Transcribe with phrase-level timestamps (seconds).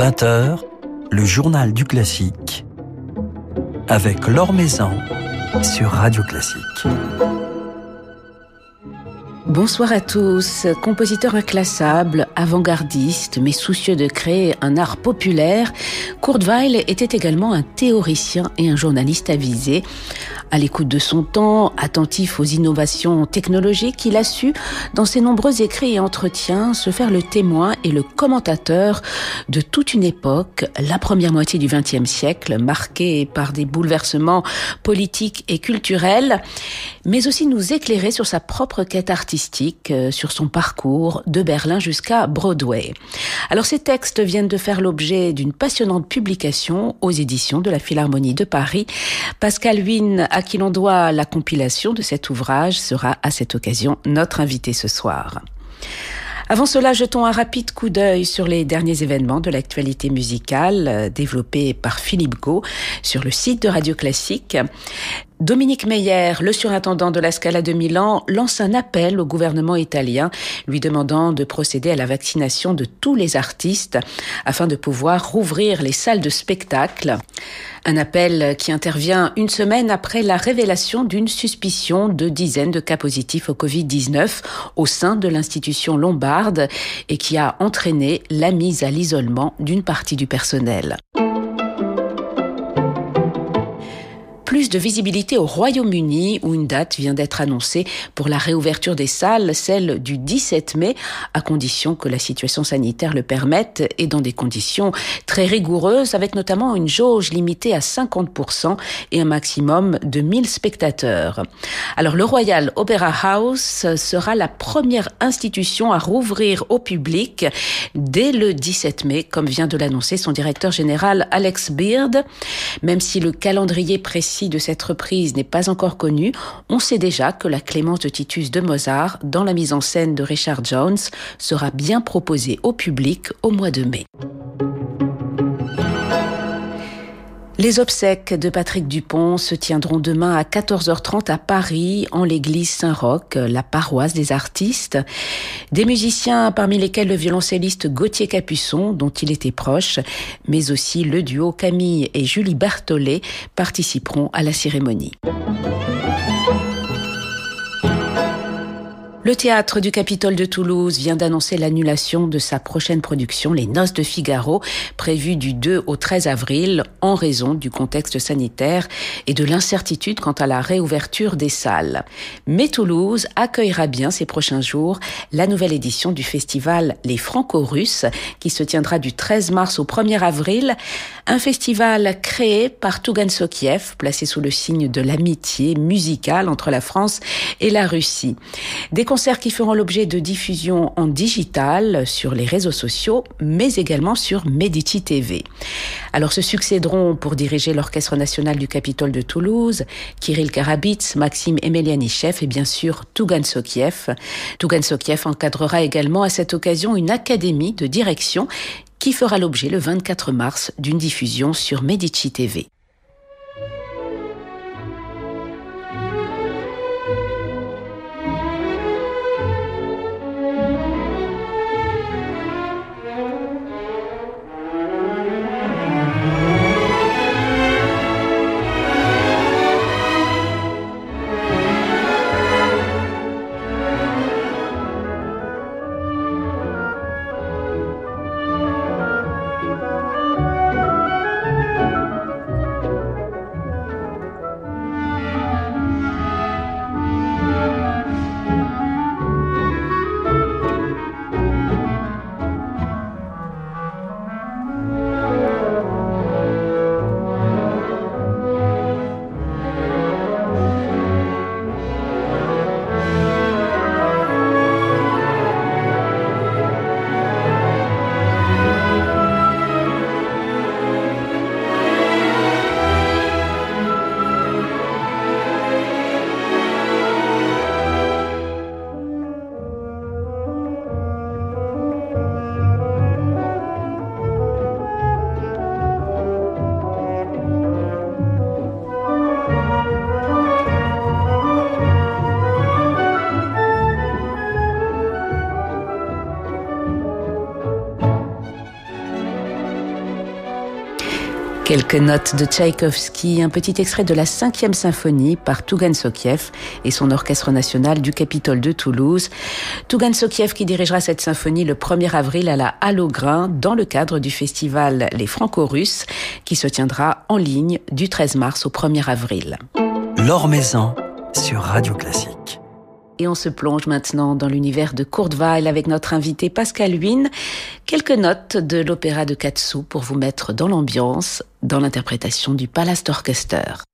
[0.00, 0.60] 20h,
[1.10, 2.64] le journal du classique
[3.86, 4.88] avec Laure Maison
[5.62, 6.86] sur Radio Classique.
[9.44, 10.66] Bonsoir à tous.
[10.80, 15.70] Compositeur inclassable, avant-gardiste, mais soucieux de créer un art populaire,
[16.22, 19.82] Kurt Weill était également un théoricien et un journaliste avisé.
[20.52, 24.52] À l'écoute de son temps, attentif aux innovations technologiques, il a su,
[24.94, 29.00] dans ses nombreux écrits et entretiens, se faire le témoin et le commentateur
[29.48, 34.42] de toute une époque, la première moitié du XXe siècle, marquée par des bouleversements
[34.82, 36.42] politiques et culturels,
[37.04, 41.78] mais aussi nous éclairer sur sa propre quête artistique, euh, sur son parcours de Berlin
[41.78, 42.92] jusqu'à Broadway.
[43.50, 48.34] Alors ces textes viennent de faire l'objet d'une passionnante publication aux éditions de la Philharmonie
[48.34, 48.86] de Paris.
[49.38, 53.96] Pascal a à qui l'on doit la compilation de cet ouvrage sera à cette occasion
[54.04, 55.40] notre invité ce soir.
[56.48, 61.08] Avant cela, jetons un rapide coup d'œil sur les derniers événements de l'actualité musicale euh,
[61.08, 62.64] développés par Philippe Gau
[63.02, 64.56] sur le site de Radio Classique.
[65.40, 70.30] Dominique Meyer, le surintendant de la Scala de Milan, lance un appel au gouvernement italien
[70.66, 73.98] lui demandant de procéder à la vaccination de tous les artistes
[74.44, 77.16] afin de pouvoir rouvrir les salles de spectacle.
[77.86, 82.98] Un appel qui intervient une semaine après la révélation d'une suspicion de dizaines de cas
[82.98, 84.42] positifs au Covid-19
[84.76, 86.68] au sein de l'institution lombarde
[87.08, 90.98] et qui a entraîné la mise à l'isolement d'une partie du personnel.
[94.50, 99.06] Plus de visibilité au Royaume-Uni où une date vient d'être annoncée pour la réouverture des
[99.06, 100.96] salles, celle du 17 mai,
[101.34, 104.90] à condition que la situation sanitaire le permette et dans des conditions
[105.26, 108.76] très rigoureuses avec notamment une jauge limitée à 50%
[109.12, 111.44] et un maximum de 1000 spectateurs.
[111.96, 117.46] Alors le Royal Opera House sera la première institution à rouvrir au public
[117.94, 122.24] dès le 17 mai, comme vient de l'annoncer son directeur général Alex Beard,
[122.82, 126.32] même si le calendrier précis de cette reprise n'est pas encore connu,
[126.68, 130.14] on sait déjà que la Clémence de Titus de Mozart, dans la mise en scène
[130.14, 130.98] de Richard Jones,
[131.38, 134.06] sera bien proposée au public au mois de mai.
[137.60, 143.34] Les obsèques de Patrick Dupont se tiendront demain à 14h30 à Paris, en l'église Saint-Roch,
[143.34, 144.96] la paroisse des artistes.
[145.70, 150.00] Des musiciens parmi lesquels le violoncelliste Gauthier Capuçon, dont il était proche,
[150.48, 153.20] mais aussi le duo Camille et Julie Berthollet
[153.56, 155.12] participeront à la cérémonie.
[159.22, 163.92] Le théâtre du Capitole de Toulouse vient d'annoncer l'annulation de sa prochaine production Les Noces
[163.92, 164.62] de Figaro,
[164.96, 168.88] prévue du 2 au 13 avril en raison du contexte sanitaire
[169.26, 172.06] et de l'incertitude quant à la réouverture des salles.
[172.46, 174.98] Mais Toulouse accueillera bien ces prochains jours
[175.32, 178.06] la nouvelle édition du festival Les Franco-Russes
[178.38, 180.78] qui se tiendra du 13 mars au 1er avril,
[181.26, 186.80] un festival créé par Tougan Sokiev, placé sous le signe de l'amitié musicale entre la
[186.80, 187.20] France
[187.60, 188.36] et la Russie.
[189.10, 194.46] Concerts qui feront l'objet de diffusion en digital sur les réseaux sociaux, mais également sur
[194.46, 195.42] Medici TV.
[196.12, 199.82] Alors se succéderont pour diriger l'Orchestre national du Capitole de Toulouse,
[200.20, 204.14] Kirill Karabits, Maxime Emelianichev et bien sûr Tougan Sokiev.
[204.60, 208.46] Tougan Sokiev encadrera également à cette occasion une académie de direction
[209.00, 212.68] qui fera l'objet le 24 mars d'une diffusion sur Medici TV.
[301.70, 306.50] Quelques notes de Tchaïkovski, un petit extrait de la cinquième symphonie par Tougan Sokiev
[306.84, 309.30] et son orchestre national du Capitole de Toulouse.
[309.86, 313.00] Tougan Sokiev qui dirigera cette symphonie le 1er avril à la Halle
[313.60, 316.06] dans le cadre du festival Les Franco-Russes
[316.44, 319.56] qui se tiendra en ligne du 13 mars au 1er avril.
[320.18, 320.50] L'Or
[321.32, 322.59] sur Radio Classique.
[323.20, 327.28] Et on se plonge maintenant dans l'univers de Kurt Weill avec notre invité Pascal Huyn.
[327.84, 333.04] Quelques notes de l'opéra de Katsu pour vous mettre dans l'ambiance, dans l'interprétation du Palace
[333.10, 333.84] Orchester.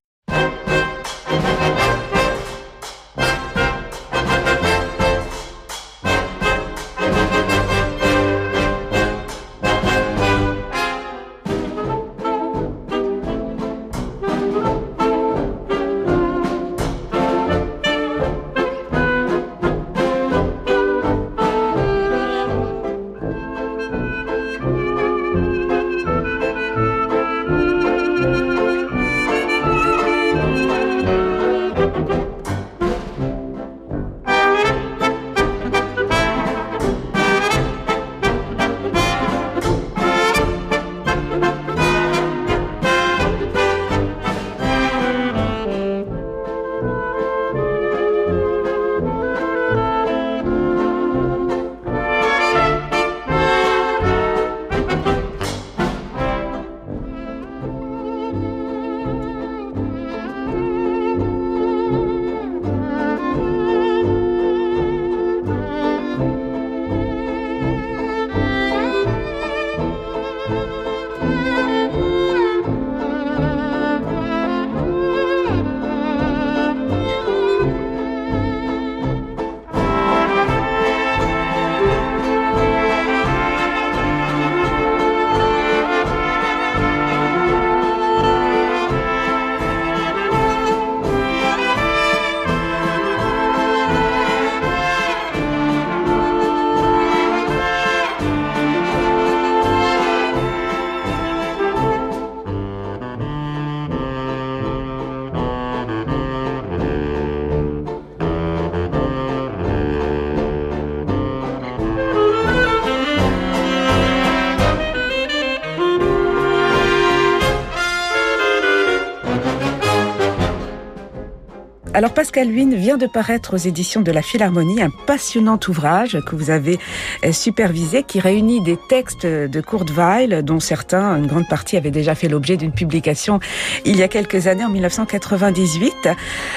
[122.44, 126.78] Huyn vient de paraître aux éditions de la Philharmonie un passionnant ouvrage que vous avez
[127.24, 131.90] euh, supervisé qui réunit des textes de Kurt Weill dont certains, une grande partie, avaient
[131.90, 133.40] déjà fait l'objet d'une publication
[133.84, 136.08] il y a quelques années en 1998.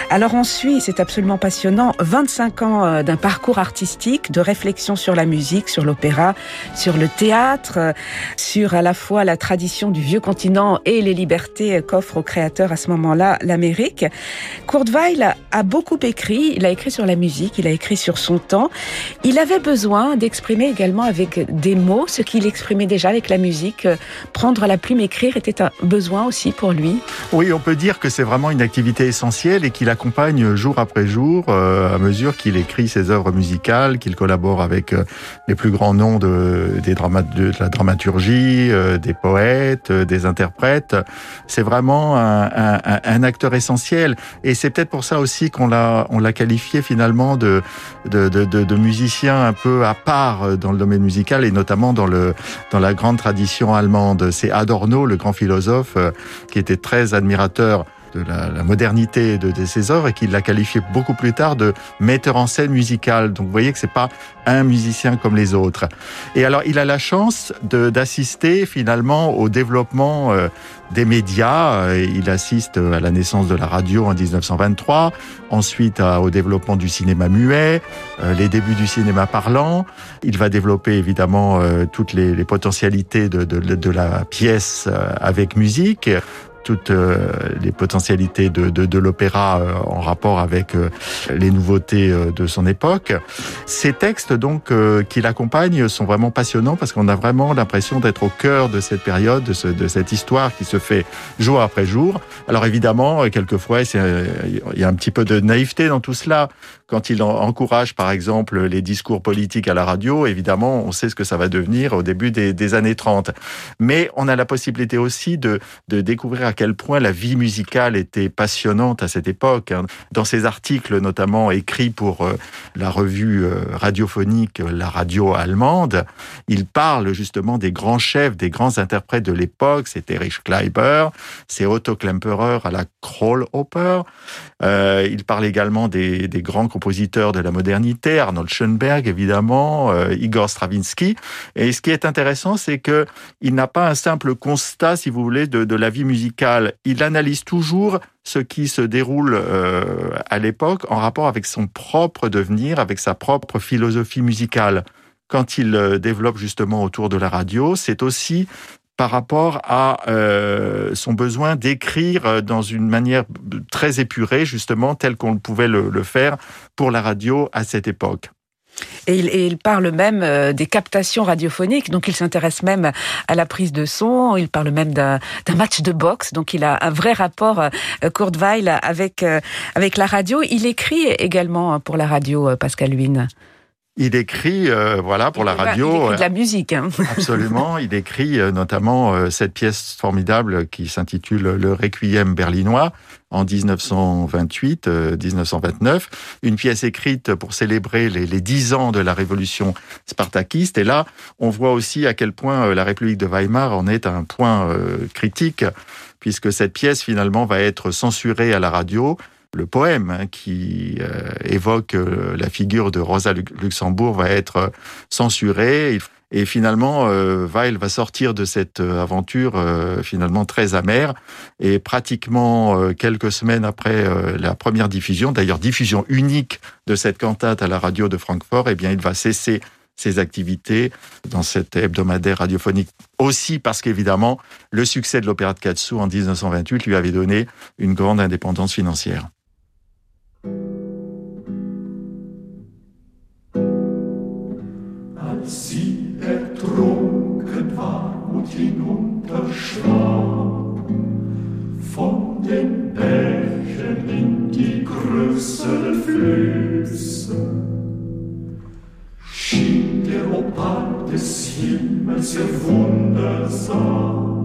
[0.09, 5.15] Alors on suit, c'est absolument passionnant, 25 ans euh, d'un parcours artistique, de réflexion sur
[5.15, 6.35] la musique, sur l'opéra,
[6.75, 7.93] sur le théâtre, euh,
[8.35, 12.71] sur à la fois la tradition du vieux continent et les libertés qu'offre au créateur
[12.71, 14.05] à ce moment-là l'Amérique.
[14.67, 16.53] Kurt Weill a beaucoup écrit.
[16.55, 18.69] Il a écrit sur la musique, il a écrit sur son temps.
[19.23, 23.87] Il avait besoin d'exprimer également avec des mots ce qu'il exprimait déjà avec la musique.
[24.33, 26.99] Prendre la plume, écrire était un besoin aussi pour lui.
[27.31, 31.05] Oui, on peut dire que c'est vraiment une activité essentielle et qu'il accompagne jour après
[31.07, 35.03] jour euh, à mesure qu'il écrit ses œuvres musicales, qu'il collabore avec euh,
[35.47, 36.81] les plus grands noms de,
[37.59, 40.95] la dramaturgie, euh, des poètes, des interprètes.
[41.47, 46.19] C'est vraiment un, un, acteur essentiel et c'est peut-être pour ça aussi qu'on l'a on
[46.19, 47.61] l'a qualifié finalement de
[48.09, 52.07] de, de de, musicien un peu à part dans le domaine musical et notamment dans
[52.07, 52.33] le
[52.71, 54.31] dans la grande tradition allemande.
[54.31, 56.11] C'est Adorno, le grand philosophe, euh,
[56.49, 60.41] qui était très admirateur de la, la modernité de, de, ses œuvres et qui l'a
[60.41, 63.33] qualifié beaucoup plus tard de metteur en scène musical.
[63.33, 64.09] Donc vous voyez que c'est pas
[64.45, 65.87] un musicien comme les autres.
[66.35, 70.47] Et alors il a la chance d'assister finalement au développement euh,
[70.91, 71.93] des médias.
[71.95, 75.11] Il assiste à la naissance de la radio en 1923,
[75.51, 77.81] ensuite au développement du cinéma muet,
[78.21, 79.85] euh, les débuts du cinéma parlant.
[80.23, 84.87] Il va développer évidemment euh, toutes les, les potentialités de, de, de, la pièce
[85.19, 86.09] avec musique
[86.63, 90.89] toutes euh, les potentialités de, de, de l'opéra euh, en rapport avec euh,
[91.29, 93.13] les nouveautés de son époque.
[93.65, 94.71] Ces textes donc
[95.09, 99.01] qui l'accompagnent sont vraiment passionnants parce qu'on a vraiment l'impression d'être au cœur de cette
[99.01, 101.05] période, de, ce, de cette histoire qui se fait
[101.39, 102.21] jour après jour.
[102.47, 106.49] Alors évidemment, quelquefois, il y a un petit peu de naïveté dans tout cela
[106.89, 111.15] quand il encourage, par exemple, les discours politiques à la radio, évidemment, on sait ce
[111.15, 113.31] que ça va devenir au début des, années 30.
[113.79, 117.95] Mais on a la possibilité aussi de, de découvrir à quel point la vie musicale
[117.95, 119.71] était passionnante à cette époque.
[119.71, 119.85] Hein.
[120.11, 122.37] Dans ses articles, notamment écrits pour euh,
[122.75, 126.05] la revue euh, radiophonique La Radio allemande,
[126.47, 129.87] il parle justement des grands chefs, des grands interprètes de l'époque.
[129.87, 131.09] C'est Erich Kleiber,
[131.47, 134.03] c'est Otto Klemperer à la Krollhoper.
[134.61, 140.49] Euh, il parle également des, des, grands de la modernité, Arnold Schoenberg évidemment, euh, Igor
[140.49, 141.15] Stravinsky.
[141.55, 143.05] Et ce qui est intéressant, c'est que
[143.41, 146.73] il n'a pas un simple constat, si vous voulez, de, de la vie musicale.
[146.85, 152.29] Il analyse toujours ce qui se déroule euh, à l'époque en rapport avec son propre
[152.29, 154.83] devenir, avec sa propre philosophie musicale.
[155.27, 158.47] Quand il euh, développe justement autour de la radio, c'est aussi
[158.99, 163.23] par rapport à euh, son besoin d'écrire dans une manière
[163.71, 166.35] très épurée, justement, telle qu'on pouvait le, faire
[166.75, 168.29] pour la radio à cette époque.
[169.07, 172.91] Et il, parle même euh, des captations radiophoniques, donc il s'intéresse même
[173.29, 175.19] à la prise de son, il parle même d'un
[175.55, 179.23] match de boxe, donc il a un vrai rapport, euh, Kurt Weill, avec,
[179.75, 180.41] avec la radio.
[180.43, 183.29] Il écrit également pour la radio, Pascal Huynh.
[184.01, 185.91] Il écrit, euh, voilà, pour la radio.
[185.91, 186.71] Il écrit de la musique.
[186.71, 186.87] Hein.
[187.17, 187.77] Absolument.
[187.77, 192.93] Il écrit euh, notamment euh, cette pièce formidable qui s'intitule Le Requiem berlinois
[193.29, 196.03] en 1928-1929.
[196.43, 199.73] Une pièce écrite pour célébrer les, les dix ans de la révolution
[200.05, 200.77] spartakiste.
[200.77, 201.05] Et là,
[201.39, 204.73] on voit aussi à quel point la République de Weimar en est un point
[205.13, 205.65] critique,
[206.21, 209.17] puisque cette pièce finalement va être censurée à la radio
[209.55, 214.67] le poème hein, qui euh, évoque euh, la figure de Rosa Luxembourg va être euh,
[215.09, 215.97] censuré.
[216.31, 219.59] Et finalement, Weil va sortir de cette aventure
[220.03, 221.15] finalement très amère.
[221.59, 224.05] Et pratiquement quelques semaines après
[224.37, 228.75] la première diffusion, d'ailleurs diffusion unique de cette cantate à la radio de Francfort, eh
[228.75, 229.59] bien, il va cesser
[229.95, 230.91] ses activités
[231.27, 232.89] dans cet hebdomadaire radiophonique.
[233.17, 234.39] Aussi parce qu'évidemment,
[234.69, 237.47] le succès de l'opéra de Katsu en 1928 lui avait donné
[237.79, 239.29] une grande indépendance financière.
[245.15, 250.85] Als sie ertrunken war und hinunterschwang,
[251.93, 257.35] von den Bächen in die größeren Flüsse,
[259.29, 264.38] schien der Opal des Himmels ihr wundersam,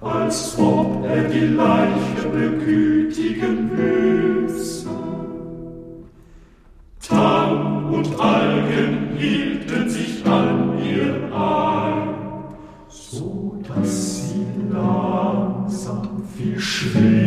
[0.00, 4.88] als ob er die Leiche begütigen müsse.
[7.00, 12.14] Tang und Algen hielten sich an ihr ein,
[12.88, 17.17] so dass sie langsam viel schwerer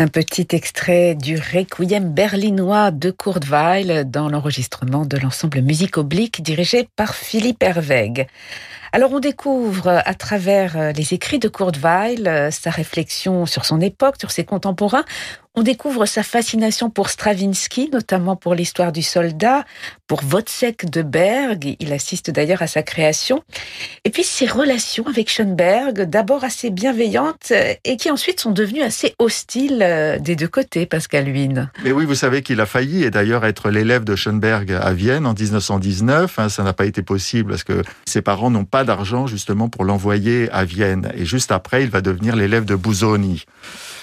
[0.00, 6.40] Un petit extrait du Requiem berlinois de Kurt Weill dans l'enregistrement de l'ensemble Musique Oblique
[6.40, 8.28] dirigé par Philippe Herweg.
[8.92, 14.16] Alors on découvre à travers les écrits de Kurt Weill sa réflexion sur son époque,
[14.18, 15.04] sur ses contemporains.
[15.58, 19.64] On découvre sa fascination pour Stravinsky, notamment pour l'histoire du soldat,
[20.06, 21.74] pour Wozzeck de Berg.
[21.80, 23.42] Il assiste d'ailleurs à sa création.
[24.04, 27.52] Et puis ses relations avec Schoenberg, d'abord assez bienveillantes
[27.84, 31.72] et qui ensuite sont devenues assez hostiles euh, des deux côtés, Pascal Huyn.
[31.82, 35.26] Mais oui, vous savez qu'il a failli et d'ailleurs être l'élève de Schoenberg à Vienne
[35.26, 36.38] en 1919.
[36.38, 39.84] Hein, ça n'a pas été possible parce que ses parents n'ont pas d'argent justement pour
[39.84, 41.10] l'envoyer à Vienne.
[41.14, 43.44] Et juste après, il va devenir l'élève de Busoni.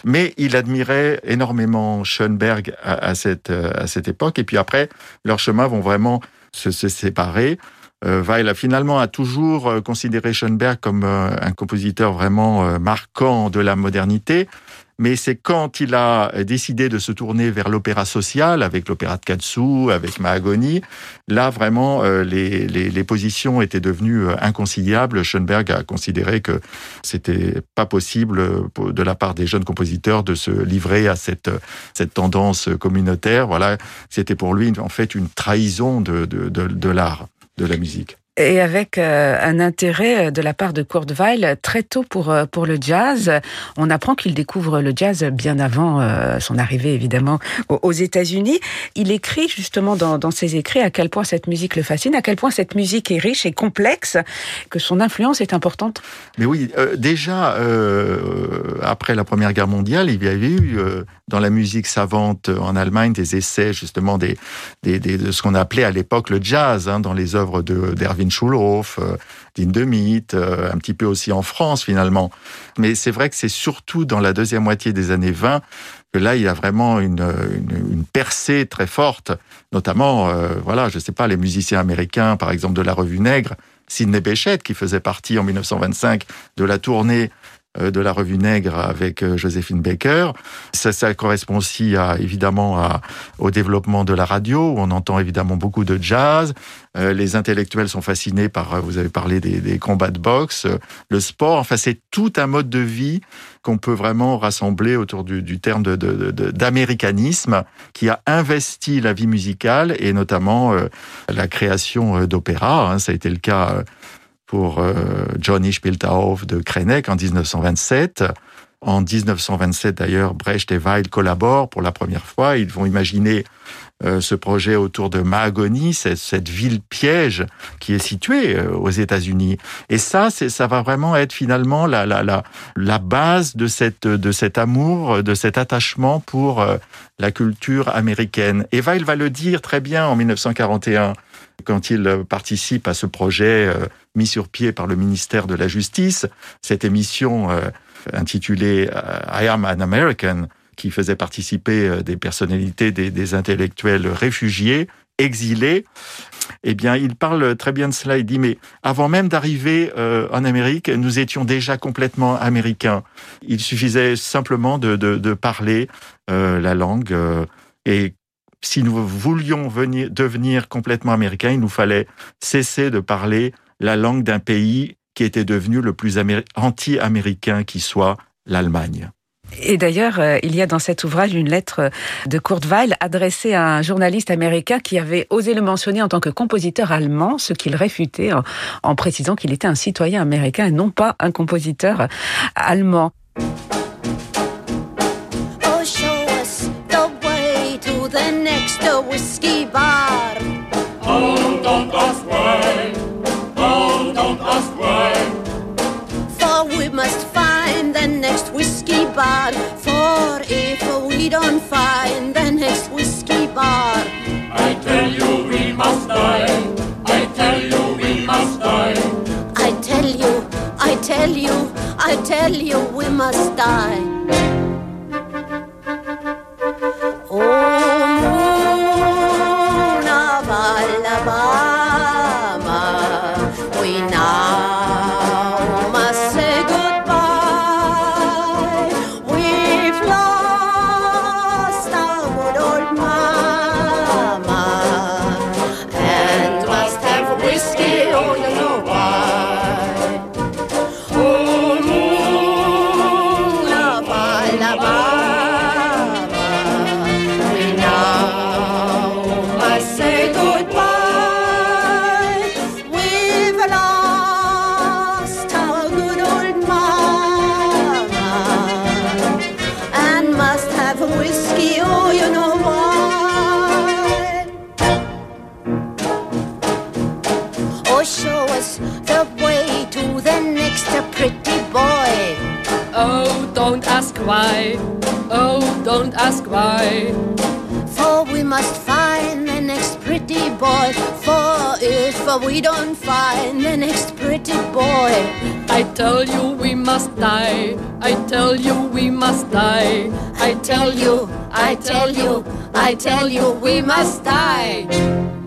[0.04, 4.38] Mais il admirait énormément Schoenberg à, cette, euh, à cette époque.
[4.40, 4.90] Et puis après,
[5.24, 7.58] leurs chemins vont vraiment se, séparer.
[8.06, 13.60] Euh, Weil a finalement a toujours euh, considéré Schoenberg comme un compositeur vraiment marquant de
[13.60, 14.48] la modernité,
[14.98, 19.26] mais c'est quand il a décidé de se tourner vers l'opéra social, avec l'opéra de
[19.26, 20.82] Katsu, avec Mahagoni,
[21.28, 25.24] là vraiment euh, les, les, positions étaient devenues euh, inconciliables.
[25.24, 26.62] Schoenberg a considéré que
[27.04, 31.50] c'était pas possible euh, de la part des jeunes compositeurs de se livrer à cette,
[31.94, 33.48] cette tendance communautaire.
[33.48, 33.78] Voilà,
[34.10, 38.60] c'était pour lui en fait une trahison de, de, de l'art, de la musique et
[38.60, 42.46] avec euh, un intérêt euh, de la part de Kurt Weill très tôt pour euh,
[42.46, 43.32] pour le jazz.
[43.78, 45.86] On apprend qu'il découvre le jazz bien avant
[46.40, 47.40] son arrivée évidemment
[47.70, 48.60] aux États-Unis.
[48.96, 52.36] Il écrit justement dans, ses écrits à quel point cette musique le fascine, à quel
[52.36, 54.18] point cette musique est riche et complexe,
[54.70, 56.02] que son influence est importante.
[56.38, 57.58] Mais oui, déjà
[58.82, 60.78] après la Première Guerre mondiale, il y avait eu
[61.28, 64.36] dans la musique savante en Allemagne des essais justement de
[64.86, 67.94] ce qu'on appelait à l'époque le jazz hein, dans les œuvres de
[68.30, 69.18] Schulhof, euh,
[69.58, 69.72] Dean
[70.34, 72.32] euh, un petit peu aussi en France finalement.
[72.78, 75.62] Mais c'est vrai que c'est surtout dans la deuxième moitié des années 20
[76.14, 77.26] que là, il y a vraiment une,
[77.92, 79.34] une, percée très forte,
[79.74, 83.56] notamment, euh, voilà, je sais pas, les musiciens américains, par exemple, de la Revue Nègre,
[83.88, 86.24] Sidney Bechet, qui faisait partie en 1925
[86.56, 87.32] de la tournée
[87.80, 90.32] de la revue Nègre avec euh, Joséphine Baker.
[90.74, 93.00] Ça, ça correspond aussi à, évidemment
[93.40, 96.54] au développement de la radio, où on entend évidemment beaucoup de jazz.
[96.98, 100.68] Euh, les intellectuels sont fascinés par, vous avez parlé des, combats de boxe,
[101.10, 101.60] le sport.
[101.60, 103.22] Enfin, c'est tout un mode de vie
[103.62, 107.64] qu'on peut vraiment rassembler autour du, terme d'américanisme de,
[107.94, 110.74] qui a investi la vie musicale et notamment
[111.30, 112.92] la création d'opéra.
[112.92, 113.00] Hein.
[113.00, 113.84] Ça a été le cas
[114.46, 114.94] pour euh,
[115.40, 118.24] Johnny Spieltauf de Krenek en 1927.
[118.82, 122.58] En 1927, d'ailleurs, Brecht et Weil collaborent pour la première fois.
[122.58, 123.44] Ils vont imaginer
[124.04, 127.46] euh, ce projet autour de Mahagoni, cette, ville piège
[127.80, 129.58] qui est située euh, aux États-Unis.
[129.90, 132.44] Et ça, ça va vraiment être finalement la, la, la,
[132.76, 136.64] la base de, cette, de cet amour, de cet attachement pour
[137.18, 138.68] la culture américaine.
[138.72, 141.14] Et Weil va le dire très bien en 1941
[141.64, 143.72] quand il participe à ce projet
[144.16, 146.26] mis sur pied par le ministère de la Justice,
[146.62, 147.70] cette émission euh,
[148.14, 154.88] intitulée euh, I Am an American, qui faisait participer euh, des personnalités, des, intellectuels réfugiés,
[155.18, 155.86] exilés,
[156.64, 158.18] eh bien, il parle très bien de cela.
[158.18, 163.02] Il dit, mais avant même d'arriver en Amérique, nous étions déjà complètement américains.
[163.42, 165.88] Il suffisait simplement de, parler
[166.28, 167.16] la langue.
[168.68, 172.08] Si nous voulions venir, devenir complètement américains, il nous fallait
[172.40, 176.20] cesser de parler la langue d'un pays qui était devenu le plus
[176.56, 179.10] anti-américain qui soit, l'Allemagne.
[179.62, 181.90] Et d'ailleurs, euh, il y a dans cet ouvrage une lettre
[182.26, 186.20] de Kurt Weill adressée à un journaliste américain qui avait osé le mentionner en tant
[186.20, 188.32] que compositeur allemand, ce qu'il réfutait
[188.84, 192.08] en, précisant qu'il était un citoyen américain et non pas un compositeur
[192.56, 193.12] allemand.
[209.16, 209.52] Bar.
[209.86, 213.96] For if we don't find the next whiskey bar,
[214.52, 216.46] I tell you we must die.
[217.06, 218.94] I tell you we must die.
[219.56, 220.48] I tell you,
[220.80, 224.65] I tell you, I tell you we must die.
[286.26, 287.14] Ask why.
[287.96, 290.88] For we must find the next pretty boy.
[291.26, 295.14] For if we don't find the next pretty boy,
[295.78, 297.78] I tell you we must die.
[298.02, 300.10] I tell you we must die.
[300.48, 305.45] I tell you, I tell you, I tell you we must die.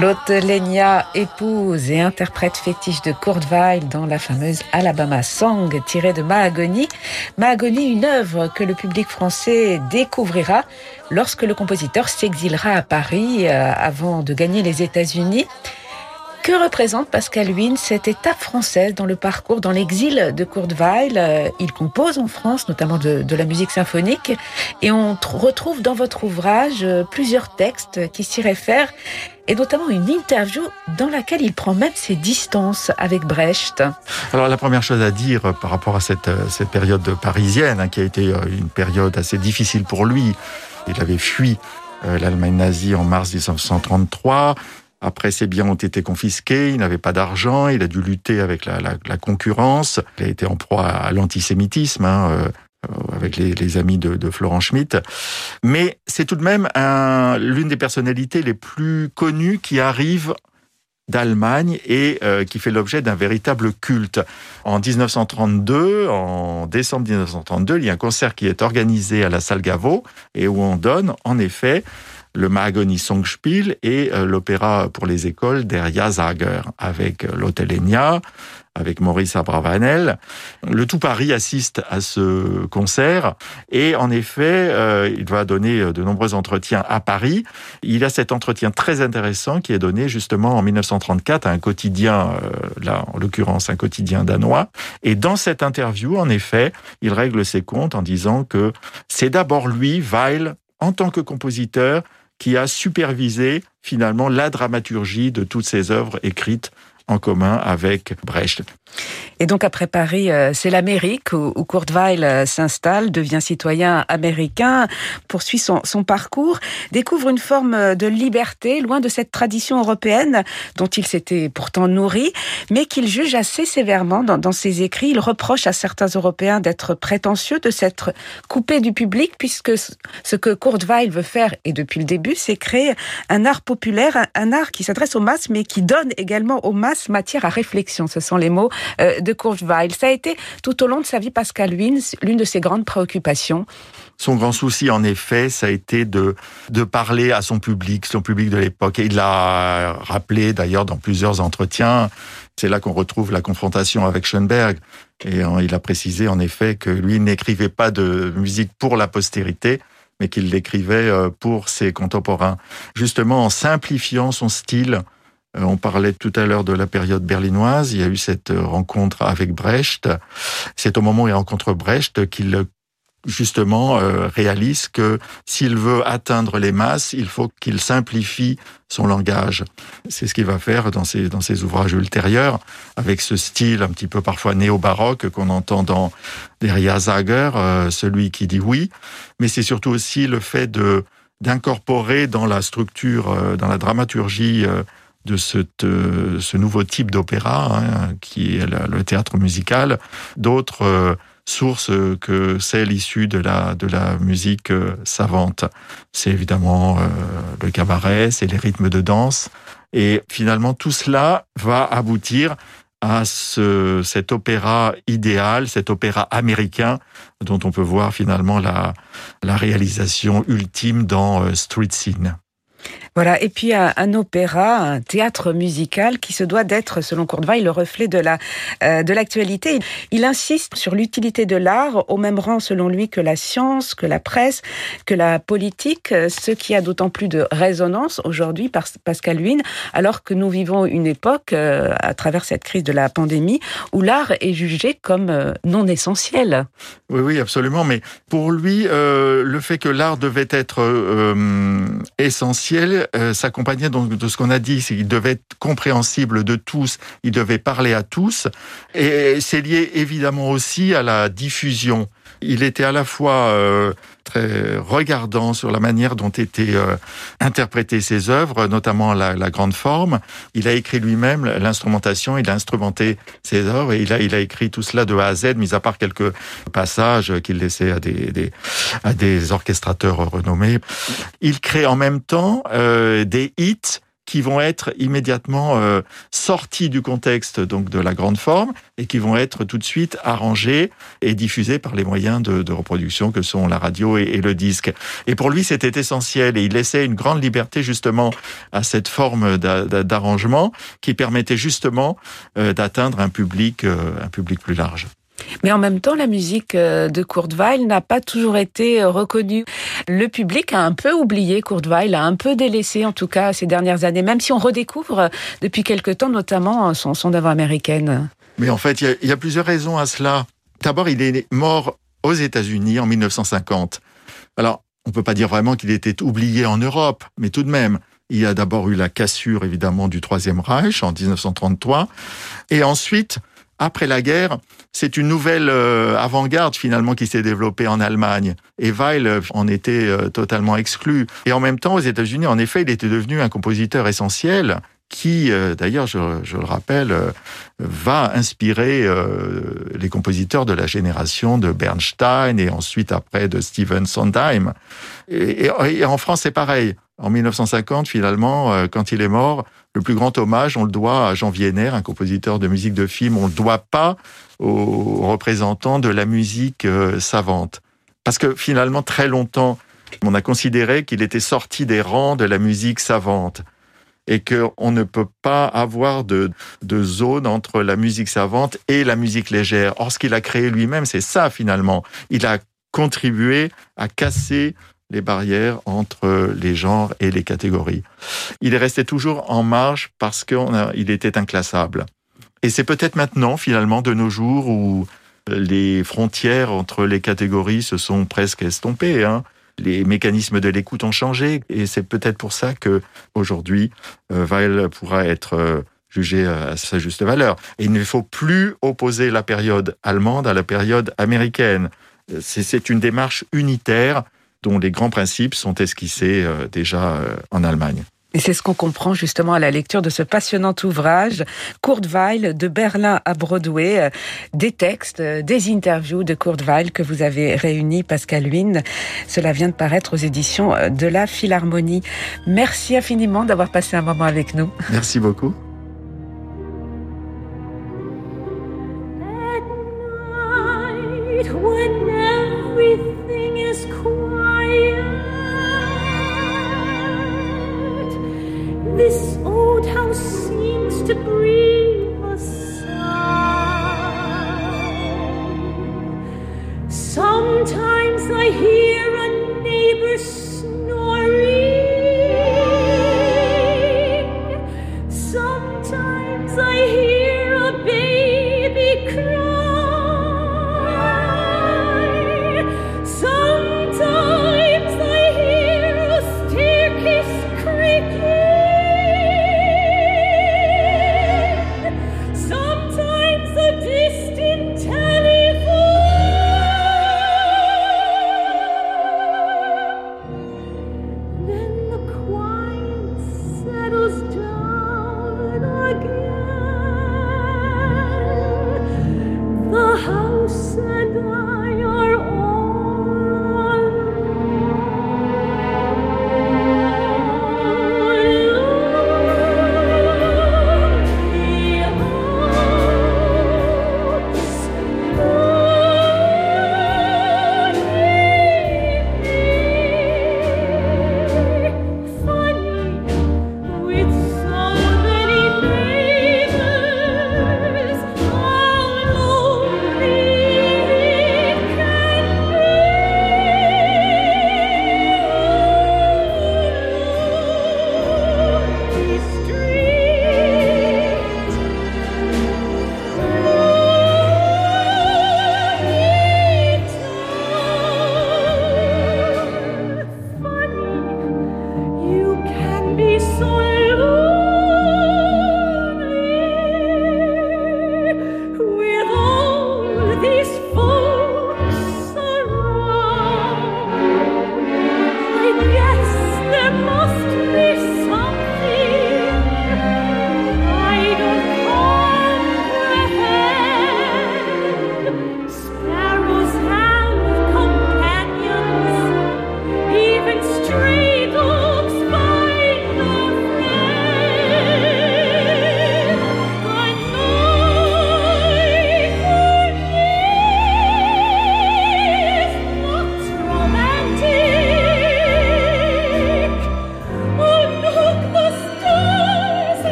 [0.00, 3.48] Lotte Lenya, épouse et interprète fétiche de Kurt
[3.90, 6.88] dans la fameuse Alabama Song tirée de Mahagony.
[7.36, 10.62] Mahagony, une œuvre que le public français découvrira
[11.10, 15.46] lorsque le compositeur s'exilera à Paris euh, avant de gagner les États-Unis.
[16.44, 21.18] Que représente Pascal Huynh cette étape française dans le parcours, dans l'exil de Kurt Weill?
[21.18, 24.32] Euh, Il compose en France, notamment de, la musique symphonique,
[24.80, 28.92] et on tr- retrouve dans votre ouvrage euh, plusieurs textes qui s'y réfèrent,
[29.48, 30.62] et notamment une interview
[30.98, 33.82] dans laquelle il prend même ses distances avec Brecht.
[34.32, 37.88] Alors la première chose à dire par rapport à cette, euh, cette période parisienne, hein,
[37.88, 40.34] qui a été euh, une période assez difficile pour lui,
[40.86, 41.58] il avait fui
[42.04, 44.54] euh, l'Allemagne nazie en mars 1933.
[45.00, 48.66] Après, ses biens ont été confisqués, il n'avait pas d'argent, il a dû lutter avec
[48.66, 52.50] la, la- concurrence, il a été en proie à l'antisémitisme, hein,
[53.12, 54.96] avec les, les amis de, de Florent Schmitt.
[55.64, 60.34] Mais c'est tout de même un- l'une des personnalités les plus connues qui arrive
[61.08, 64.20] d'Allemagne et euh, qui fait l'objet d'un véritable culte.
[64.64, 69.40] En 1932, en décembre 1932, il y a un concert qui est organisé à la
[69.40, 70.02] salle Gaveau
[70.34, 71.82] et où on donne en effet
[72.38, 78.20] le Mahagony Songspiel et euh, l'opéra pour les écoles Der Jasager avec euh, l'Hôtel Enya,
[78.76, 80.18] avec Maurice Abravanel.
[80.64, 83.34] Le tout Paris assiste à ce concert
[83.72, 87.42] et en effet, euh, il va donner de nombreux entretiens à Paris.
[87.82, 92.34] Il a cet entretien très intéressant qui est donné justement en 1934 à un quotidien,
[92.80, 94.70] là en l'occurrence un quotidien danois.
[95.02, 96.72] Et dans cette interview, en effet,
[97.02, 98.72] il règle ses comptes en disant que
[99.08, 102.04] c'est d'abord lui, Weil, en tant que compositeur,
[102.38, 106.70] qui a supervisé finalement la dramaturgie de toutes ses œuvres écrites
[107.06, 108.62] en commun avec Brecht.
[109.40, 114.04] Et donc après Paris, euh, c'est l'Amérique où, où Kurt Weill euh, s'installe, devient citoyen
[114.08, 114.88] américain,
[115.28, 116.58] poursuit son, parcours,
[116.90, 120.42] découvre une forme euh, de liberté loin de cette tradition européenne
[120.76, 122.32] dont il s'était pourtant nourri,
[122.70, 125.10] mais qu'il juge assez sévèrement dans, ses écrits.
[125.10, 128.12] Il reproche à certains Européens d'être prétentieux, de s'être
[128.48, 132.56] coupé du public, puisque ce que Kurt Weill veut faire, et depuis le début, c'est
[132.56, 132.94] créer
[133.28, 137.08] un art populaire, un, art qui s'adresse aux masses, mais qui donne également aux masses
[137.08, 138.06] matière à réflexion.
[138.06, 139.94] Ce sont les mots de Kurt Weill.
[139.94, 142.84] Ça a été tout au long de sa vie, Pascal Huynh, l'une de ses grandes
[142.84, 143.66] préoccupations.
[144.16, 146.34] Son grand souci, en effet, ça a été de,
[146.70, 148.98] de parler à son public, son public de l'époque.
[148.98, 152.10] Et il l'a rappelé d'ailleurs dans plusieurs entretiens.
[152.58, 154.78] C'est là qu'on retrouve la confrontation avec Schoenberg.
[155.24, 159.06] Et euh, il a précisé en effet que lui n'écrivait pas de musique pour la
[159.06, 159.80] postérité,
[160.18, 162.56] mais qu'il l'écrivait euh, pour ses contemporains.
[162.96, 165.02] Justement, en simplifiant son style, euh,
[165.54, 167.92] on parlait tout à l'heure de la période berlinoise.
[167.92, 170.08] Il y a eu cette euh, rencontre avec Brecht.
[170.76, 172.66] C'est au moment où il rencontre Brecht qu'il
[173.26, 178.58] justement euh, réalise que s'il veut atteindre les masses, il faut qu'il simplifie
[178.88, 179.64] son langage.
[180.08, 182.60] C'est ce qu'il va faire dans ses, dans ses ouvrages ultérieurs,
[182.96, 186.12] avec ce style un petit peu parfois néo-baroque qu'on entend dans
[186.60, 188.88] Deria Zager, euh, celui qui dit oui,
[189.40, 191.04] mais c'est surtout aussi le fait de
[191.40, 194.82] d'incorporer dans la structure, euh, dans la dramaturgie euh,
[195.28, 199.98] de ce, euh, ce nouveau type d'opéra, hein, qui est le théâtre musical,
[200.36, 201.14] d'autres euh,
[201.44, 205.64] sources que celles issues de la, de la musique euh, savante.
[206.12, 206.98] C'est évidemment
[207.62, 209.50] le cabaret, c'est les rythmes de danse.
[209.92, 212.56] Et finalement, tout cela va aboutir
[213.00, 216.98] à ce, cet opéra idéal, cet opéra américain
[217.44, 218.92] dont on peut voir finalement la,
[219.42, 222.36] la réalisation ultime dans Street Scene.
[223.14, 227.62] Voilà, et puis un, un opéra, un théâtre musical qui se doit d'être, selon Courtevaille,
[227.62, 228.38] le reflet de la
[228.82, 229.80] euh, l'actualité.
[230.12, 234.06] Il insiste sur l'utilité de l'art, au même rang, selon lui, que la science, que
[234.06, 234.62] la presse,
[235.06, 239.60] que la politique, euh, ce qui a d'autant plus de résonance aujourd'hui par Pascal Huynh,
[239.92, 243.58] alors que nous vivons une époque, euh, à travers cette crise de la pandémie,
[243.92, 246.66] où l'art est jugé comme euh, non essentiel.
[247.10, 247.82] Oui, oui, absolument.
[247.82, 251.34] Mais pour lui, euh, le fait que l'art devait être euh,
[252.78, 256.98] euh, s'accompagnait donc de ce qu'on a dit, c'est qu'il devait être compréhensible de tous,
[257.22, 258.48] il devait parler à tous.
[258.94, 262.08] Et c'est lié évidemment aussi à la diffusion.
[262.40, 263.92] Il était à la fois euh,
[264.28, 266.96] très regardant sur la manière dont étaient euh,
[267.40, 270.20] interprétées ses œuvres, notamment la, grande forme.
[270.54, 274.82] Il a écrit lui-même l'instrumentation, il a instrumenté ses œuvres et il a, écrit tout
[274.82, 276.32] cela de A à Z, mis à part quelques
[276.72, 278.52] passages qu'il laissait à des, des,
[279.02, 280.78] à des orchestrateurs renommés.
[281.40, 287.00] Il crée en même temps euh, des hits qui vont être immédiatement euh, sortis du
[287.00, 290.90] contexte donc de la grande forme et qui vont être tout de suite arrangés
[291.22, 294.92] et diffusés par les moyens de, de reproduction que sont la radio et, le disque.
[295.26, 298.30] Et pour lui, c'était essentiel et il laissait une grande liberté justement
[298.70, 302.18] à cette forme d'arrangement qui permettait justement
[302.58, 305.06] euh, d'atteindre un public, euh, un public plus large.
[305.62, 309.08] Mais en même temps, la musique euh, de Kurt Weill n'a pas toujours été euh,
[309.08, 309.64] reconnue.
[310.08, 313.52] Le public a un peu oublié Kurt Weill, a un peu délaissé en tout cas
[313.52, 315.28] ces dernières années, même si on redécouvre euh,
[315.60, 318.28] depuis quelque temps notamment son, son œuvre américaine.
[318.58, 320.46] Mais en fait, il y, y, a plusieurs raisons à cela.
[320.82, 324.00] D'abord, il est mort aux États-Unis en 1950.
[324.56, 327.70] Alors, on ne peut pas dire vraiment qu'il était oublié en Europe, mais tout de
[327.70, 327.98] même,
[328.30, 332.08] il y a d'abord eu la cassure évidemment du Troisième Reich en 1933,
[332.70, 333.38] et ensuite,
[333.78, 334.58] après la guerre,
[334.92, 338.54] c'est une nouvelle euh, avant-garde finalement qui s'est développée en Allemagne.
[338.78, 341.26] Et Weil en était euh, totalement exclu.
[341.46, 345.50] Et en même temps, aux États-Unis, en effet, il était devenu un compositeur essentiel qui,
[345.50, 347.30] euh, d'ailleurs, je, je, le rappelle, euh,
[347.78, 349.62] va inspirer euh,
[349.94, 354.74] les compositeurs de la génération de Bernstein et ensuite après de Stephen Sondheim.
[355.28, 356.94] Et, et en France, c'est pareil.
[357.20, 361.28] En 1950, finalement, euh, quand il est mort, le plus grand hommage, on le doit
[361.28, 363.36] à Jean Vienner, un compositeur de musique de film.
[363.36, 364.16] On le doit pas
[364.60, 367.80] aux représentants de la musique euh, savante.
[368.22, 369.78] Parce que finalement, très longtemps,
[370.24, 373.62] on a considéré qu'il était sorti des rangs de la musique savante
[374.28, 376.50] et qu'on ne peut pas avoir de,
[376.82, 379.94] de zone entre la musique savante et la musique légère.
[379.98, 382.04] Or, ce qu'il a créé lui-même, c'est ça finalement.
[382.30, 382.58] Il a
[382.92, 384.74] contribué à casser
[385.10, 388.02] les barrières entre les genres et les catégories.
[388.60, 392.06] Il est resté toujours en marge parce qu'il était inclassable.
[392.62, 395.06] Et c'est peut-être maintenant, finalement, de nos jours, où
[395.48, 399.24] les frontières entre les catégories se sont presque estompées.
[399.24, 399.44] Hein.
[399.78, 403.00] Les mécanismes de l'écoute ont changé, et c'est peut-être pour ça que
[403.34, 403.90] aujourd'hui,
[404.32, 407.56] euh, Weil pourra être euh, jugé à sa juste valeur.
[407.78, 411.90] Il ne faut plus opposer la période allemande à la période américaine.
[412.40, 414.24] C'est une démarche unitaire
[414.62, 418.04] dont les grands principes sont esquissés euh, déjà euh, en Allemagne.
[418.34, 421.44] Et c'est ce qu'on comprend justement à la lecture de ce passionnant ouvrage,
[421.82, 424.10] Kurt Weill, de Berlin à Broadway, euh,
[424.52, 428.82] des textes, des interviews de Kurt Weill que vous avez réunis, Pascal Huynh.
[429.26, 432.02] Cela vient de paraître aux éditions de la Philharmonie.
[432.46, 434.70] Merci infiniment d'avoir passé un moment avec nous.
[434.90, 435.54] Merci beaucoup.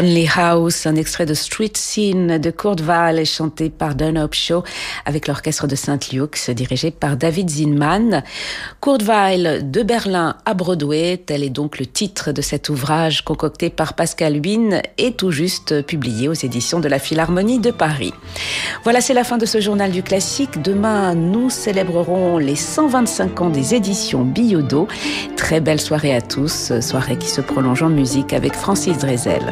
[0.00, 4.62] Lonely House, un extrait de Street Scene de Kurt Weill chanté par Dunlop Shaw
[5.04, 8.22] avec l'orchestre de Saint-Luc dirigé par David Zinman.
[8.80, 13.70] Kurt Weill de Berlin à Broadway, tel est donc le titre de cet ouvrage concocté
[13.70, 18.14] par Pascal Huyn et tout juste publié aux éditions de la Philharmonie de Paris.
[18.84, 20.62] Voilà, c'est la fin de ce journal du classique.
[20.62, 24.86] Demain, nous célébrerons les 125 ans des éditions Biodo.
[25.36, 29.42] Très belle soirée à tous, soirée qui se prolonge en musique avec Francis Drezel.